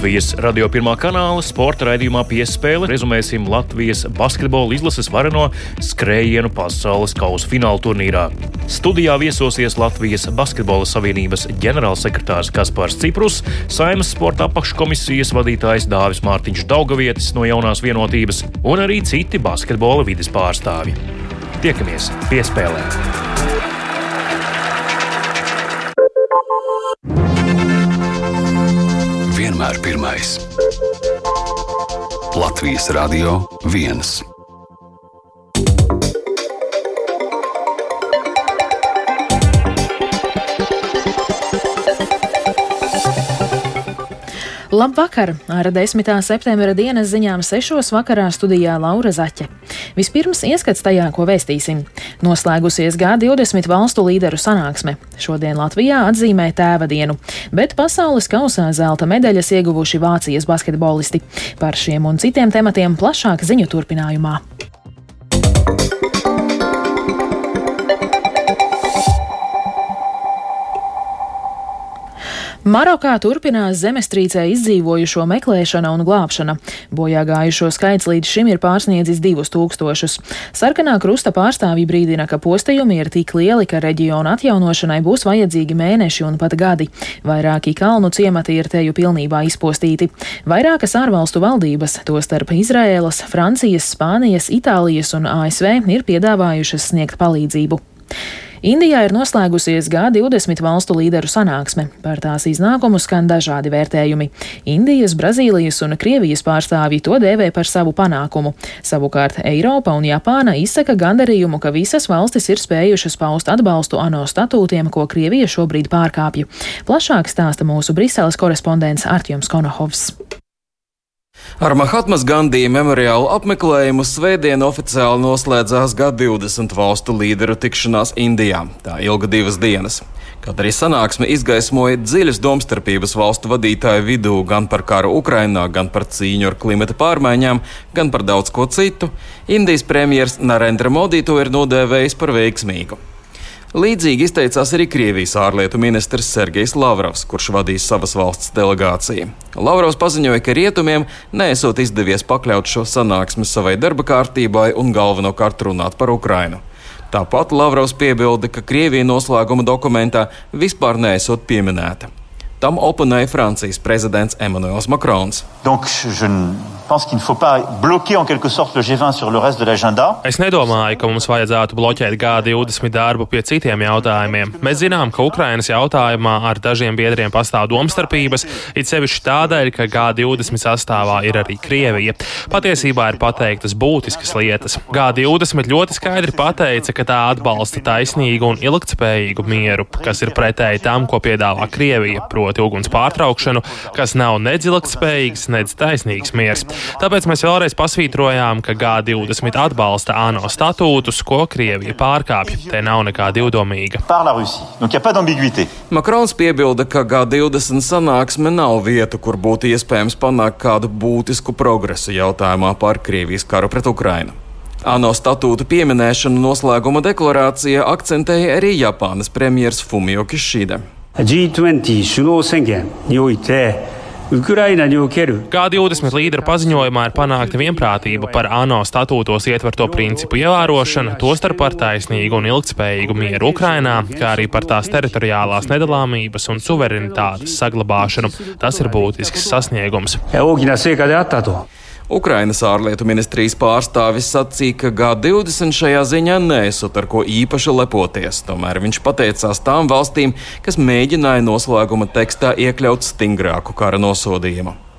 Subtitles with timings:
[0.00, 5.42] Latvijas radio pirmā kanāla sporta raidījumā piespēle rezumēsim Latvijas basketbola izlases vareno
[5.84, 8.22] skrējienu pasaules kausa fināla turnīrā.
[8.64, 17.34] Studijā viesosies Latvijas Basketbola Savienības ģenerālsekretārs Kaspars Ciprus, Saimas sporta apakškomisijas vadītājs Dāvis Mārtiņš Daugavietis
[17.36, 20.96] no jaunās vienotības un arī citi basketbola vides pārstāvji.
[21.60, 22.88] Tiekamies piespēlē!
[29.60, 30.40] Vienmēr pirmais.
[32.34, 34.29] Latvijas Radio 1.
[44.72, 45.34] Labvakar!
[45.48, 46.06] Ar 10.
[46.22, 47.88] septembra dienas ziņām 6.
[47.90, 49.48] vakarā studijā Laura Zaķe.
[49.96, 51.80] Vispirms ieskats tajā, ko vēstīsim.
[52.22, 54.94] Noslēgusies G20 valstu līderu sanāksme.
[55.18, 57.18] Šodien Latvijā atzīmē tēva dienu,
[57.50, 61.18] bet pasaules kausā zelta medaļas ieguvuši Vācijas basketbolisti.
[61.58, 64.38] Par šiem un citiem tematiem plašāk ziņu turpinājumā.
[72.70, 76.54] Marokā turpinās zemestrīcē izdzīvojušo meklēšana un glābšana.
[76.94, 80.18] Bojā gājušo skaits līdz šim ir pārsniedzis divus tūkstošus.
[80.54, 86.26] Sarkanā krusta pārstāvji brīdina, ka postījumi ir tik lieli, ka reģiona atjaunošanai būs vajadzīgi mēneši
[86.28, 86.86] un pat gadi.
[87.26, 90.12] Vairāki kalnu ciemati ir teju pilnībā izpostīti.
[90.46, 97.80] Vairākas ārvalstu valdības, tostarp Izraēlas, Francijas, Spānijas, Itālijas un ASV, ir piedāvājušas sniegt palīdzību.
[98.60, 101.86] Indijā ir noslēgusies G20 valstu līderu sanāksme.
[102.04, 104.26] Par tās iznākumu skan dažādi vērtējumi.
[104.68, 108.52] Indijas, Brazīlijas un Krievijas pārstāvji to dēvē par savu panākumu.
[108.84, 114.92] Savukārt Eiropa un Japāna izsaka gandarījumu, ka visas valstis ir spējušas paust atbalstu ANO statūtiem,
[114.92, 116.44] ko Krievija šobrīd pārkāpja.
[116.84, 120.10] Plašāk stāsta mūsu Briseles korespondents Artjums Konohovs.
[121.60, 128.62] Ar Mahatmas Gandija memoriālu apmeklējumu svētdien oficiāli noslēdzās G20 valstu līderu tikšanās Indijā.
[128.86, 130.00] Tā ilga divas dienas.
[130.40, 136.08] Kaut arī sanāksme izgaismoja dziļas domstarpības valstu vadītāju vidū gan par karu Ukrainā, gan par
[136.08, 137.60] cīņu ar klimata pārmaiņām,
[137.92, 139.12] gan par daudz ko citu,
[139.44, 143.09] Indijas premjerministrs Narendra Modi to ir nodēvējis par veiksmīgu.
[143.70, 149.28] Līdzīgi izteicās arī Krievijas ārlietu ministrs Sergejs Lavrovs, kurš vadīs savas valsts delegāciju.
[149.54, 155.94] Lavrovs paziņoja, ka rietumiem nesot izdevies pakļaut šo sanāksmi savai darba kārtībai un galvenokārt runāt
[156.00, 156.58] par Ukrainu.
[157.14, 162.10] Tāpat Lavrovs piebilda, ka Krievija noslēguma dokumentā vispār nesot pieminēta.
[162.58, 165.44] Tam oponēja Francijas prezidents Emmanuels Macrons.
[165.62, 165.86] Donc,
[170.26, 174.56] Es nedomāju, ka mums vajadzētu bloķēt G20 darbu pie citiem jautājumiem.
[174.64, 180.60] Mēs zinām, ka Ukrainas jautājumā ar dažiem biedriem pastāv domstarpības, it sevišķi tādēļ, ka G20
[180.64, 182.16] sastāvā ir arī Krievija.
[182.50, 184.78] Patiesībā ir pateiktas būtiskas lietas.
[184.90, 191.06] G20 ļoti skaidri pateica, ka tā atbalsta taisnīgu un ilgtspējīgu mieru, kas ir pretēji tam,
[191.10, 192.26] ko piedāvā Krievija.
[192.30, 193.62] Proti uguns pārtraukšanu,
[193.96, 196.66] kas nav nedz ilgtspējīgs, nedz taisnīgs miers.
[197.01, 202.69] Tāpēc mēs vēlreiz pasvītrojām, ka G20 atbalsta ANO statūtus, ko Krievija pārkāpj.
[202.71, 203.99] Te nav nekā divdomīga.
[205.89, 212.75] Makrons piebilda, ka G20 sanāksme nav vieta, kur būtu iespējams panākt kādu būtisku progresu jautājumā
[212.79, 214.45] par Krievijas karu pret Ukrainu.
[214.85, 220.77] ANO statūtu pieminēšanu noslēguma deklarācija akcentēja arī Japānas premjerministrs Fumio Kishida.
[221.17, 223.79] G20 首脳宣言において
[225.50, 232.38] G20 līderu paziņojumā ir panākta vienprātība par ANO statūtos ietverto principu ievērošanu, tostarp par taisnīgu
[232.38, 238.30] un ilgspējīgu mieru Ukrainā, kā arī par tās teritoriālās nedalāmības un suverenitātes saglabāšanu.
[238.62, 240.20] Tas ir būtisks sasniegums.
[242.10, 248.42] Ukrainas ārlietu ministrijas pārstāvis sacīja, ka G20 šajā ziņā nesot ar ko īpaši lepoties.
[248.48, 250.34] Tomēr viņš pateicās tām valstīm,
[250.66, 254.89] kas mēģināja noslēguma tekstā iekļaut stingrāku kara nosodījumu.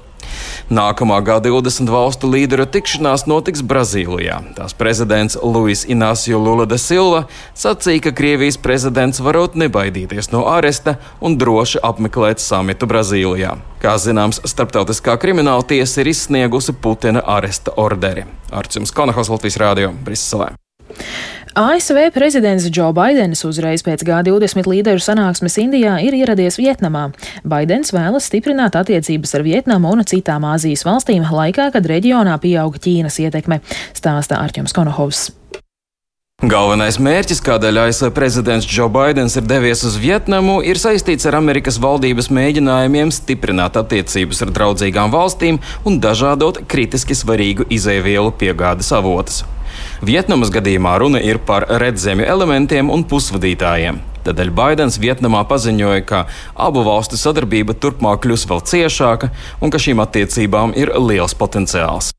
[0.72, 4.38] Nākamā G20 valstu līderu tikšanās notiks Brazīlijā.
[4.56, 7.26] Tās prezidents Luis Inácio Lula da Silva
[7.60, 13.58] sacīja, ka Krievijas prezidents varot nebaidīties no aresta un droši apmeklēt samitu Brazīlijā.
[13.84, 18.24] Kā zināms, Starptautiskā krimināla tiesa ir izsniegusi Putina aresta orderi.
[18.56, 20.54] Arcums Konahos Latvijas Rādio Briselē.
[21.54, 27.10] ASV prezidents Džo Baidens uzreiz pēc G20 līderu sanāksmes Indijā ir ieradies Vietnamā.
[27.44, 33.20] Baidens vēlas stiprināt attiecības ar Vietnamu un citām Āzijas valstīm laikā, kad reģionā pieauga Ķīnas
[33.26, 33.60] ietekme,
[33.92, 35.26] stāsta Arķums Konohovs.
[36.42, 41.84] Galvenais mērķis, kādēļ ASV prezidents Džo Baidens ir devies uz Vietnamu, ir saistīts ar Amerikas
[41.84, 49.44] valdības mēģinājumiem stiprināt attiecības ar draudzīgām valstīm un dažādot kritiski svarīgu izēvielu piegādes avotus.
[50.02, 54.00] Vietnamas gadījumā runa ir par redzemju elementiem un pusvadītājiem.
[54.26, 56.24] Tādēļ Baidens Vietnamā paziņoja, ka
[56.58, 59.30] abu valstu sadarbība turpmāk kļūs vēl ciešāka
[59.62, 62.10] un ka šīm attiecībām ir liels potenciāls.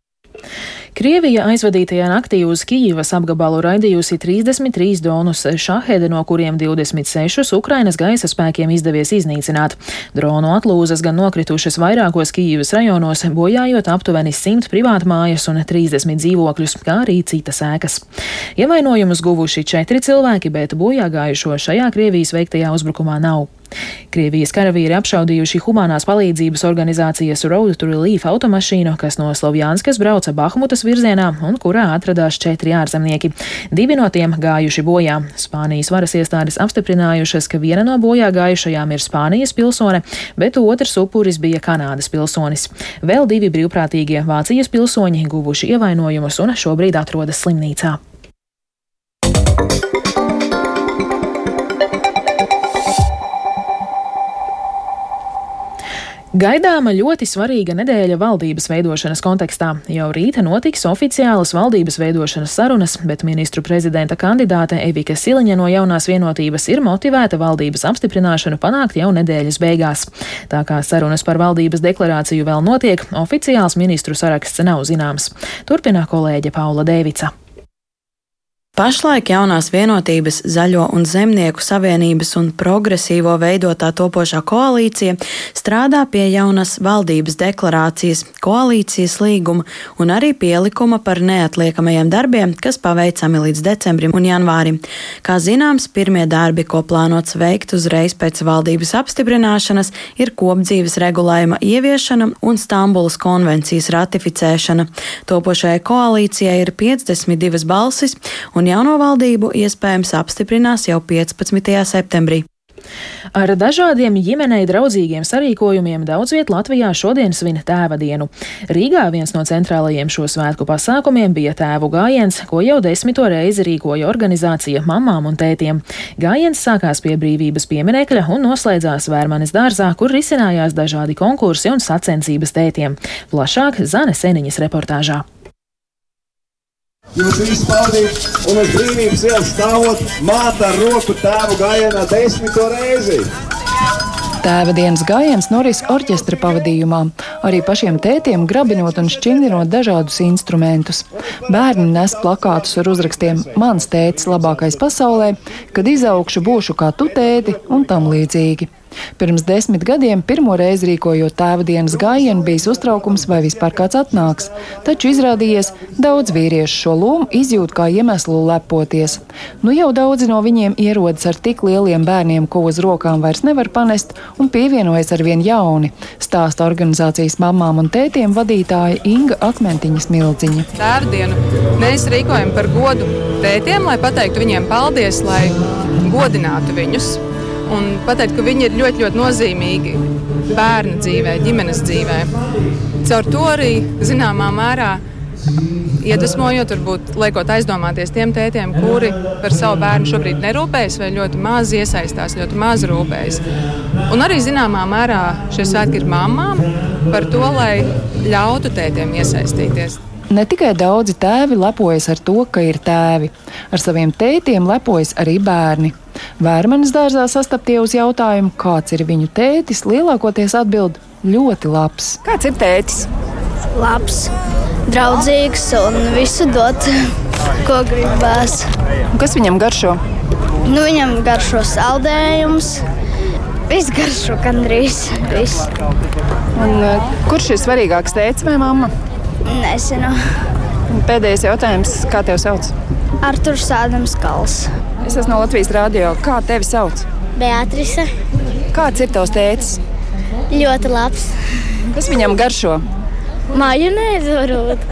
[0.93, 8.29] Krievija aizvadītajā naktī uz Kijivas apgabalu raidījusi 33 dronus šahedi, no kuriem 26 Ukrainas gaisa
[8.29, 9.79] spēkiem izdevies iznīcināt.
[10.12, 16.99] Dronu atlūzas gan nokritušas vairākos Kijivas rajonos, bojājot aptuveni 100 privātmājas un 30 dzīvokļus, kā
[17.06, 18.03] arī citas ēkas.
[18.61, 23.49] Ievainojumus guvuši četri cilvēki, bet bojāgājušo šajā Krievijas veiktajā uzbrukumā nav.
[24.12, 30.84] Krievijas karavīri apšaudījuši humanās palīdzības organizācijas Road to Relief automašīnu, kas no Slovjānskas brauca Bahmutas
[30.84, 33.32] virzienā un kurā atradās četri ārzemnieki.
[33.72, 35.19] Divi no tiem gājuši bojā.
[35.40, 40.02] Spānijas varas iestādes apstiprinājušas, ka viena no bojā gājušajām ir Spānijas pilsone,
[40.36, 42.69] bet otrs upuris bija Kanādas pilsonis.
[43.00, 47.98] Vēl divi brīvprātīgie Vācijas pilsoņi guvuši ievainojumus un šobrīd atrodas slimnīcā.
[56.32, 59.75] Gaidāma ļoti svarīga nedēļa valdības veidošanas kontekstā.
[59.93, 66.08] Jau rīta notiks oficiālas valdības veidošanas sarunas, bet ministru prezidenta kandidāte Evika Siliņa no jaunās
[66.08, 70.06] vienotības ir motivēta valdības apstiprināšanu panākt jau nedēļas beigās.
[70.49, 75.34] Tā kā sarunas par valdības deklarāciju vēl notiek, oficiāls ministru saraksts nav zināms.
[75.69, 77.34] Turpina kolēģe Paula Dēvica.
[78.72, 85.19] Pašlaik jaunās vienotības, zaļo un zemnieku savienības un progresīvo veidotā topošā koalīcija
[85.52, 89.66] strādā pie jaunas valdības deklarācijas, koalīcijas līguma
[90.00, 94.80] un arī pielikuma par neatliekamajiem darbiem, kas paveicami līdz decembrim un janvārim.
[95.20, 102.30] Kā zināms, pirmie darbi, ko plānots veikt uzreiz pēc valdības apstiprināšanas, ir kopdzīves regulējuma ieviešana
[102.40, 104.88] un Stambulas konvencijas ratificēšana.
[105.28, 108.16] Topošajai koalīcijai ir 52 balsis
[108.62, 111.75] un jauno valdību iespējams apstiprinās jau 15.
[111.88, 112.44] septembrī.
[113.37, 118.26] Ar dažādiem ģimenei draudzīgiem sarīkojumiem daudz viet Latvijā šodien svin tēva dienu.
[118.70, 124.09] Rīgā viens no centrālajiem šo svētku pasākumiem bija tēvu gājiens, ko jau desmito reizi rīkoja
[124.11, 125.82] organizācija mamām un tētiem.
[126.23, 132.58] Gājiens sākās pie brīvības pieminekļa un noslēdzās Vērmanes dārzā, kur risinājās dažādi konkursi un sacensības
[132.58, 132.99] tētiem.
[133.32, 135.23] Plašāk Zane Seniņas reportāžā.
[137.12, 143.19] Jūs visi pavadījāt, un uz brīvības ielas stāvot māte ar roku tēvu gājienā desmito reizi.
[144.43, 147.02] Tēva dienas gājiens noris orķestra pavadījumā,
[147.44, 151.04] arī pašiem tētiem grabinot un šķindrinot dažādus instrumentus.
[151.52, 155.34] Bērni nes plakātus ar uzrakstiem Mans tētis labākais pasaulē,
[155.76, 158.72] kad izaugšu būšu kā tu tēti un tam līdzīgi.
[159.21, 164.50] Pirms desmit gadiem pirmo reizi rīkojot tēva dienas gājienu bijis uztraukums, vai vispār kāds atnāks,
[164.87, 165.73] taču izrādījies,
[166.03, 169.19] daudz vīriešu šo lomu izjūt kā iemeslu lepoties.
[169.63, 173.70] Nu jau daudzi no viņiem ierodas ar tik lieliem bērniem, ko uz rokām vairs nevar
[173.72, 180.69] panest, un pievienojas ar vien jauni, stāsta organizācijas mamām un tētiem vadītāja Inga Akmentiņas Mildziņa.
[180.79, 183.08] Tēvdienu mēs rīkojam par godu
[183.43, 185.44] tētiem, lai pateiktu viņiem paldies, lai
[186.13, 187.13] godinātu viņus
[187.72, 189.94] un pateikt, ka viņi ir ļoti, ļoti nozīmīgi
[190.52, 192.19] bērnu dzīvē, ģimenes dzīvē.
[193.08, 193.72] Caur to arī
[194.05, 194.93] zināmā mērā
[196.02, 199.10] iedvesmojot, varbūt liekot aizdomāties tiem tētiem, kuri
[199.43, 203.41] par savu bērnu šobrīd nerūpējas vai ļoti maz iesaistās, ļoti maz rūpējas.
[204.12, 205.22] Un arī zināmā mērā
[205.55, 206.62] šie svētki ir mamām
[207.10, 207.82] par to, lai
[208.26, 209.98] ļautu tētiem iesaistīties.
[210.32, 213.29] Ne tikai daudzi tēvi lepojas ar to, ka ir tēvi,
[213.72, 215.93] ar saviem tētiem lepojas arī bērni.
[216.43, 222.17] Vērmanis dārzā sastaptie uz jautājumu, kāds ir viņu tētis, lielākoties atbild ļoti labs.
[222.26, 223.05] Kāds ir tētis?
[223.79, 224.24] Labs,
[224.91, 226.88] draudzīgs un visu dot,
[227.69, 228.62] ko gribās.
[229.12, 229.94] Un kas viņam garšo?
[230.67, 232.74] Nu, viņam garšo saldējums.
[233.70, 235.05] Viss garšo gandrīz.
[235.31, 235.62] Viss.
[236.62, 238.91] Un, uh, kurš ir svarīgāks, tēvs vai mamma?
[239.48, 240.12] Nezinu.
[240.93, 242.69] Un pēdējais jautājums, kā tevi sauc?
[243.24, 244.64] Arthurs Ādams Kals.
[245.06, 246.13] Es esmu no Latvijas Rādio.
[246.25, 247.03] Kā tevi sauc?
[247.41, 248.05] Beatrice.
[248.77, 249.79] Kāds ir tavs tēcis?
[250.53, 251.27] Ļoti labs.
[251.97, 252.77] Kas viņam garšo?
[253.59, 254.85] Majonēzi varbūt.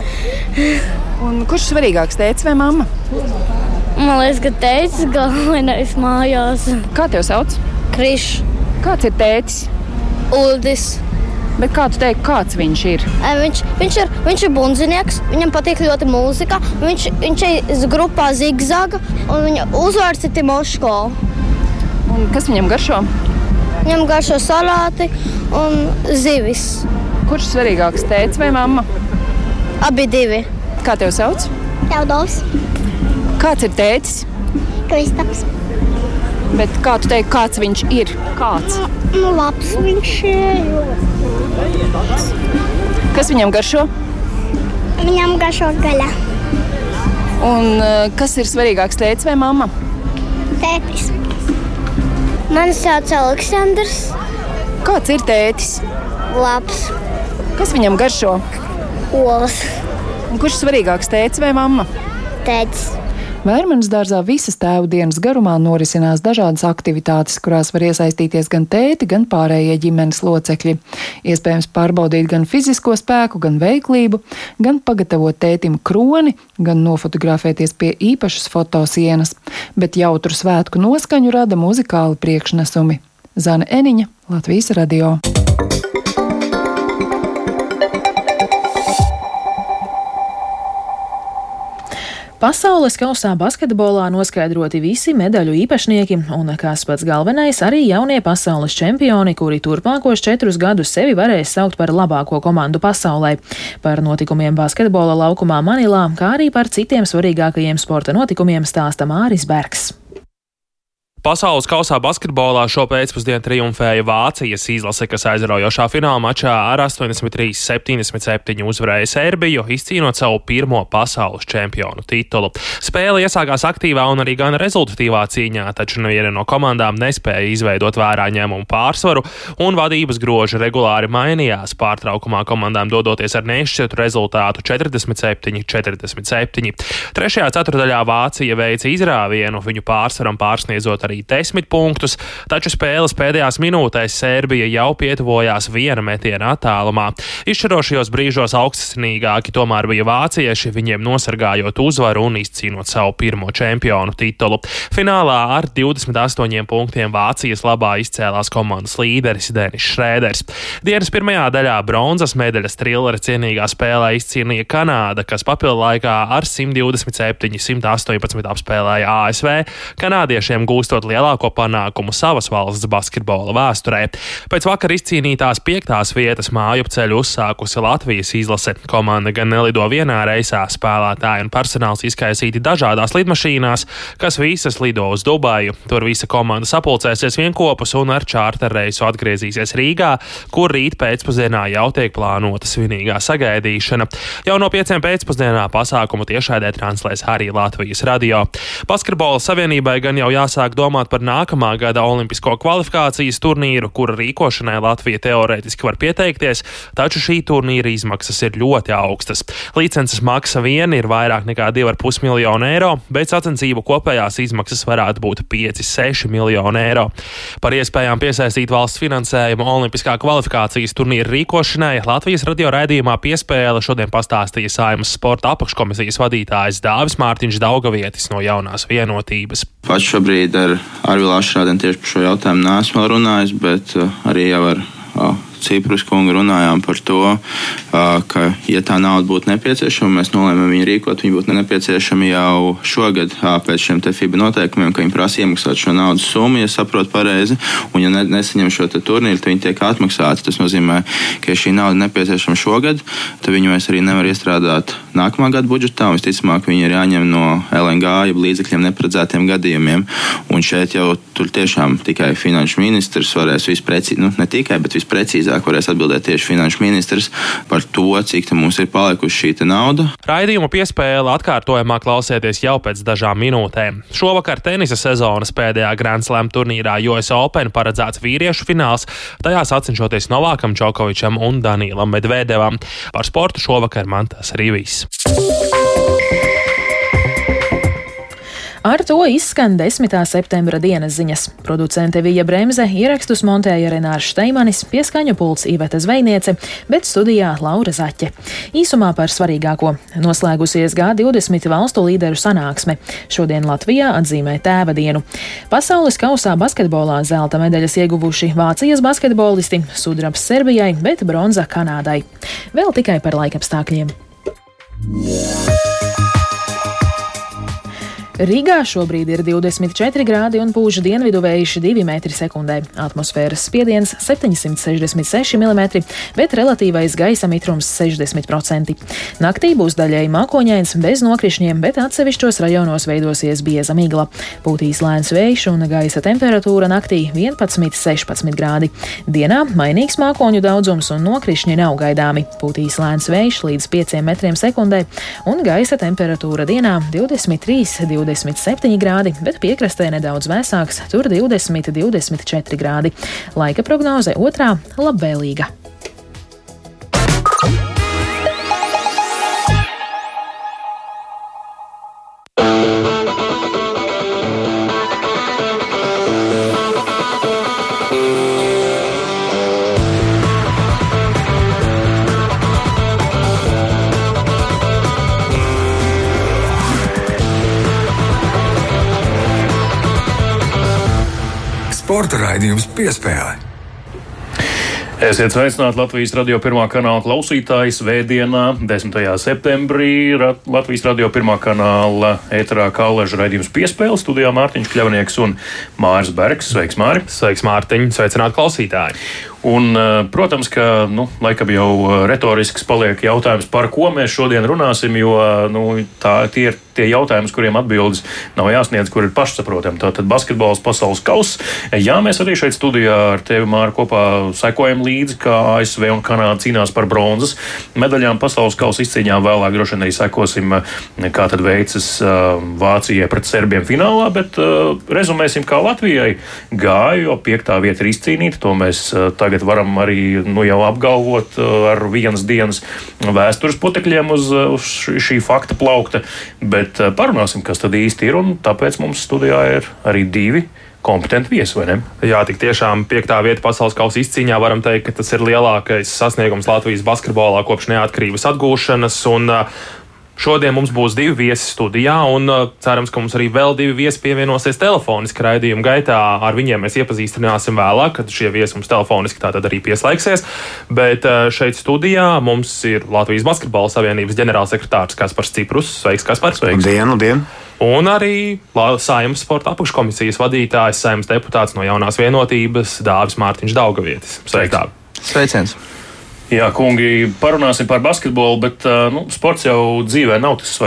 [1.25, 2.87] Un kurš svarīgāks, tēvs vai mamma?
[4.01, 6.67] Man liekas, ka tēvs galvenais mājās.
[6.97, 7.57] Kā tevi sauc?
[7.95, 8.41] Krišs.
[8.85, 9.63] Kāds ir tētis?
[10.37, 10.91] Uldis.
[11.61, 13.03] Bet kā tu teiksi, kāds viņš ir?
[13.21, 16.57] Viņš, viņš ir, viņš ir bundzinieks, viņam patīk ļoti mūzika.
[16.81, 20.95] Viņš, viņš ir grupā Zigzaga un viņa uzvārds ir Timoško.
[22.15, 23.03] Un kas viņam garšo?
[23.83, 25.11] Viņam garšo salāti
[25.57, 25.85] un
[26.17, 26.65] zivis.
[27.29, 28.87] Kurš svarīgāks, tēvs vai mamma?
[29.85, 30.41] Abi divi.
[30.87, 31.45] Kā tev sauc?
[31.93, 32.41] Teodors.
[33.41, 34.17] Kāds ir tēvs?
[34.89, 35.45] Kristaps.
[36.57, 38.17] Bet kā tu teiksi, kāds viņš ir?
[38.41, 38.81] Kāds?
[39.13, 41.10] Nu, labs viņš ir.
[43.17, 43.87] Kas viņam garšo?
[45.01, 46.09] Viņam garšo gaļa.
[47.41, 49.71] Un uh, kas ir svarīgāks, tēvs vai mamma?
[50.61, 51.09] Tētis.
[52.53, 53.99] Mani sauc Aleksandrs.
[54.85, 55.79] Kāds ir tētis?
[56.37, 56.87] Labs.
[57.59, 58.37] Kas viņam garšo?
[59.17, 59.61] Olas.
[60.31, 61.89] Un kurš svarīgāks, tēvs vai mamma?
[62.47, 63.00] Tētis.
[63.41, 69.25] Vērmanas dārzā visas tēvu dienas garumā norisinās dažādas aktivitātes, kurās var iesaistīties gan tēti, gan
[69.31, 70.75] pārējie ģimenes locekļi.
[71.25, 74.21] Iespējams pārbaudīt gan fizisko spēku, gan veiklību,
[74.61, 79.33] gan pagatavot tētim kroni, gan nofotografēties pie īpašas fotosienas,
[79.73, 83.01] bet jautru svētku noskaņu rada muzikāli priekšnesumi.
[83.41, 85.17] Zana Eniņa, Latvijas radio.
[92.41, 99.35] Pasaules kausā basketbolā noskaidroti visi medaļu īpašnieki, un, kas pats galvenais, arī jaunie pasaules čempioni,
[99.37, 103.37] kuri turpmākos četrus gadus sevi varēs saukt par labāko komandu pasaulē.
[103.85, 109.91] Par notikumiem basketbola laukumā Manilā, kā arī par citiem svarīgākajiem sporta notikumiem stāsta Māris Bergs.
[111.21, 119.05] Pasaules kausā basketbolā šo pēcpusdienu triumfēja Vācijas izlase, kas aizraujošā fināla mačā ar 83-77 uzvarēja
[119.11, 122.49] Serbiju, izcīnot savu pirmo pasaules čempionu titulu.
[122.81, 128.33] Spēle iesākās aktīvā un arī gan rezultatīvā cīņā, taču neviena no komandām nespēja izveidot vērā
[128.39, 129.21] ņēmumu pārsvaru,
[129.61, 136.73] un vadības groži regulāri mainījās, pārtraukumā komandām dodoties ar nešķirtu rezultātu 47-47.
[137.21, 142.17] Trešajā ceturdaļā Vācija veica izrāvienu, viņu pārsvaram pārsniedzot arī 10 punktus,
[142.51, 147.11] taču spēles pēdējās minūtēs Sērbija jau pietuvojās viena metiena attālumā.
[147.51, 154.61] Izšķirošajos brīžos augstsinīgāki tomēr bija vācieši, viņiem nosargājot uzvaru un izcīnot savu pirmo čempionu titulu.
[154.95, 160.41] Finālā ar 28 punktiem Vācijas labā izcēlās komandas līderis Denis Šrēders.
[160.87, 168.51] Dienas pirmajā daļā bronzas medaļas trilleri cienīgā spēlē izcīnīja Kanāda, kas papildu laikā ar 127-118
[168.51, 169.49] apspēlēja ASV.
[170.01, 174.11] Kanādiešiem gūstot gūstot lielāko panākumu savas valsts basketbola vēsturē.
[174.51, 178.75] Pēc vakar izcīnītās piektās vietas māju ceļu uzsākusi Latvijas izlase.
[178.89, 183.87] Komanda gan nelido vienā reisā, spēlētāji un personāls izkaisīti dažādās lidmašīnās,
[184.19, 185.75] kas visas lido uz Dubaju.
[185.89, 190.17] Tur visa komanda sapulcēsies vienopus un ar čārterreisu atgriezīsies Rīgā,
[190.53, 194.09] kur rīt pēcpusdienā jau tiek plānota svinīgā sagaidīšana.
[194.47, 198.45] Jau no pieciem pēcpusdienā pasākumu tiešraidē translēs arī Latvijas radio.
[198.91, 205.21] Basketbola savienībai gan jau jāsāk domāt par nākamā gada olimpisko kvalifikācijas turnīru, kura rīkošanai Latvija
[205.27, 206.65] teorētiski var pieteikties,
[206.99, 209.45] taču šī turnīra izmaksas ir ļoti augstas.
[209.79, 215.45] Licences maksa viena ir vairāk nekā 2,5 miljonu eiro, bet sacensību kopējās izmaksas varētu būt
[215.51, 217.09] 5-6 miljoni eiro.
[217.63, 224.73] Par iespējām piesaistīt valsts finansējumu olimpiskā kvalifikācijas turnīra rīkošanai Latvijas radio raidījumā piespēle šodien pastāstīja
[224.73, 229.67] Saimas sporta apakškomisijas vadītājs Dāvis Mārtiņš Daugavietis no jaunās vienotības.
[229.87, 233.95] Pats šobrīd ar Arvilu Ašrādenu tieši par šo jautājumu neesmu runājis, bet
[234.29, 234.83] arī jau ar
[235.61, 237.37] Ciprus kungu runājām par to,
[237.91, 243.37] ka, ja tā nauda būtu nepieciešama, mēs nolēmām viņu rīkot, viņa būtu nepieciešama jau šogad
[243.67, 247.59] pēc šiem FIBA noteikumiem, ka viņi prasa iemaksāt šo naudas summu, ja saprotu pareizi,
[247.95, 250.45] un ja ne, nesaņem šo turnīru, tad viņi tiek atmaksāti.
[250.47, 251.01] Tas nozīmē,
[251.45, 253.03] ka, ja šī nauda nepieciešama šogad,
[253.41, 258.15] tad viņu mēs arī nevaram iestrādāt nākamā gada budžetā, visticamāk viņi ir jāņem no LNG,
[258.31, 260.07] jeb līdzekļiem neparedzētiem gadījumiem.
[260.51, 265.31] Un šeit jau tur tiešām tikai finanšu ministrs varēs visprecīzāk, nu ne tikai, bet visprecīzāk
[265.31, 267.31] precīzāk varēs atbildēt tieši finanšu ministrs
[267.71, 270.11] par to, cik mums ir palikusi šī nauda.
[270.29, 274.03] Raidījuma piespēle atkārtojumā klausieties jau pēc dažām minūtēm.
[274.17, 279.07] Šovakar tenisa sezonas pēdējā Grand Slam turnīrā US Open paredzēts vīriešu fināls,
[279.45, 282.81] tajā sacenšoties Novākam Džokovičam un Danīlam Medvedevam.
[283.15, 285.07] Par sportu šovakar man tas arī viss.
[288.83, 290.25] Ar to izskan 10.
[290.25, 291.43] septembra dienas ziņas.
[291.63, 296.55] Producente Vija Bremse ierakstus montēja Renārs Steimanis, pieskaņu pults Iveta Zvejniece,
[296.89, 298.31] bet studijā Laura Zaķe.
[298.73, 299.93] Īsumā par svarīgāko.
[300.25, 302.97] Noslēgusies G20 valstu līderu sanāksme.
[303.29, 305.21] Šodien Latvijā atzīmē tēva dienu.
[305.69, 312.23] Pasaules kausā basketbolā zelta medaļas ieguvuši Vācijas basketbolisti, sudrabs Serbijai, bet bronza Kanādai.
[312.73, 314.17] Vēl tikai par laikapstākļiem.
[315.01, 315.60] Yeah.
[318.41, 322.77] Rīgā šobrīd ir 24 grādi un pūš dienvidu vējš 2 m2.
[323.05, 325.83] Atmosfēras spiediens 766 mm,
[326.39, 328.95] bet relatīvais gaisa mitrums 60%.
[329.45, 334.25] Naktī būs daļēji mākoņains, bez nokrišņiem, bet atsevišķos rajonos veidosies bieza migla.
[334.65, 338.89] Pūtīs lēns vējš un gaisa temperatūra naktī 11-16 grādi.
[339.29, 342.47] Dienā mainīgs mākoņu daudzums un nokrišņi nav gaidāmi.
[342.65, 345.05] Pūtīs lēns vējš līdz 5 m2
[345.53, 348.30] un gaisa temperatūra dienā 23, 20.
[348.31, 353.15] 27 grādi, bet piekrastē nedaudz vēsāks, tur 20, 24 grādi.
[353.59, 355.80] Laika prognoze otrā- labvēlīga.
[382.11, 383.53] Sporta raidījums piespēlē.
[385.23, 387.95] Esiet sveicināti Latvijas radio pirmā kanāla klausītāji.
[387.95, 389.15] Svētdienā, 10.
[389.39, 390.35] septembrī,
[390.67, 395.55] Latvijas radio pirmā kanāla ēterā kāleža raidījums piespēle studijā Mārtiņš Kļavnieks un
[396.03, 396.73] Māris Bergs.
[396.75, 397.23] Sveiks, Māri!
[397.31, 398.11] Sveiks, Mārtiņ!
[398.19, 399.23] Sveicināti klausītāji!
[399.63, 404.65] Un, eh, protams, ka nu, laikam jau eh, retorisks paliek jautājums, par ko mēs šodien
[404.65, 405.37] runāsim, jo
[405.69, 405.83] nu,
[406.23, 408.23] tā, tie ir tie jautājumi, kuriem atbildes
[408.59, 410.01] nav jāsniedz, kur ir pašsaprotami.
[410.03, 411.63] Tātad basketbols pasaules kausa.
[411.97, 414.23] Jā, mēs arī šeit studijā ar tevi Māru kopā
[414.59, 417.57] sekojam līdzi, kā ASV un Kanāda cīnās par bronzas
[417.99, 419.39] medaļām pasaules kausa izcīņā.
[419.45, 422.09] Vēlāk droši vien arī sekosim, eh, kā tad veicas
[422.81, 424.57] Vācijai pret Serbiem finālā, bet
[425.09, 426.39] rezumēsim, kā Latvijai
[426.73, 428.61] gāja, jo piektā vieta ir izcīnīta.
[428.61, 432.83] To mēs tagad tagad varam arī nu, jau apgalvot uh, ar vienas dienas
[433.21, 434.87] vēstures putekļiem uz, uh, uz
[435.21, 436.23] šī fakta plaukta.
[436.61, 438.39] Bet uh, parunāsim, kas tad īsti ir.
[438.65, 440.69] Tāpēc mums studijā ir arī divi
[441.03, 441.95] kompetenti viesi, vai ne?
[442.23, 446.69] Jā, tik tiešām piektā vieta pasaules kausa izcīņā varam teikt, ka tas ir lielākais sasniegums
[446.69, 449.17] Latvijas basketbolā kopš neatkarības atgūšanas.
[449.33, 449.81] Un, uh,
[450.41, 454.23] Šodien mums būs divi viesi studijā, un uh, cerams, ka mums arī vēl divi viesi
[454.23, 456.17] pievienosies telefoniski raidījuma gaitā.
[456.41, 460.47] Ar viņiem mēs iepazīstināsim vēlāk, kad šie viesi mums telefoniski tātad arī pieslēgsies.
[460.89, 465.93] Bet uh, šeit studijā mums ir Latvijas Basketbola Savienības ģenerālsekretārs Kaspars Ciprus.
[466.01, 466.63] Sveiks, Kaspars!
[466.65, 466.87] Sveiks!
[466.87, 467.45] Labdien, labdien!
[467.85, 474.41] Un arī Saimnes sporta apakškomisijas vadītājs, saimnes deputāts no jaunās vienotības Dāvis Mārtiņš Daugavietis.
[474.49, 474.73] Sveiks!
[474.73, 475.21] Dāvi.
[475.21, 475.77] Sveiciens!
[476.51, 480.79] Jā, kungi, parunāsim par basketbolu, bet nu, sports jau dzīvē nav tas svarīgākais.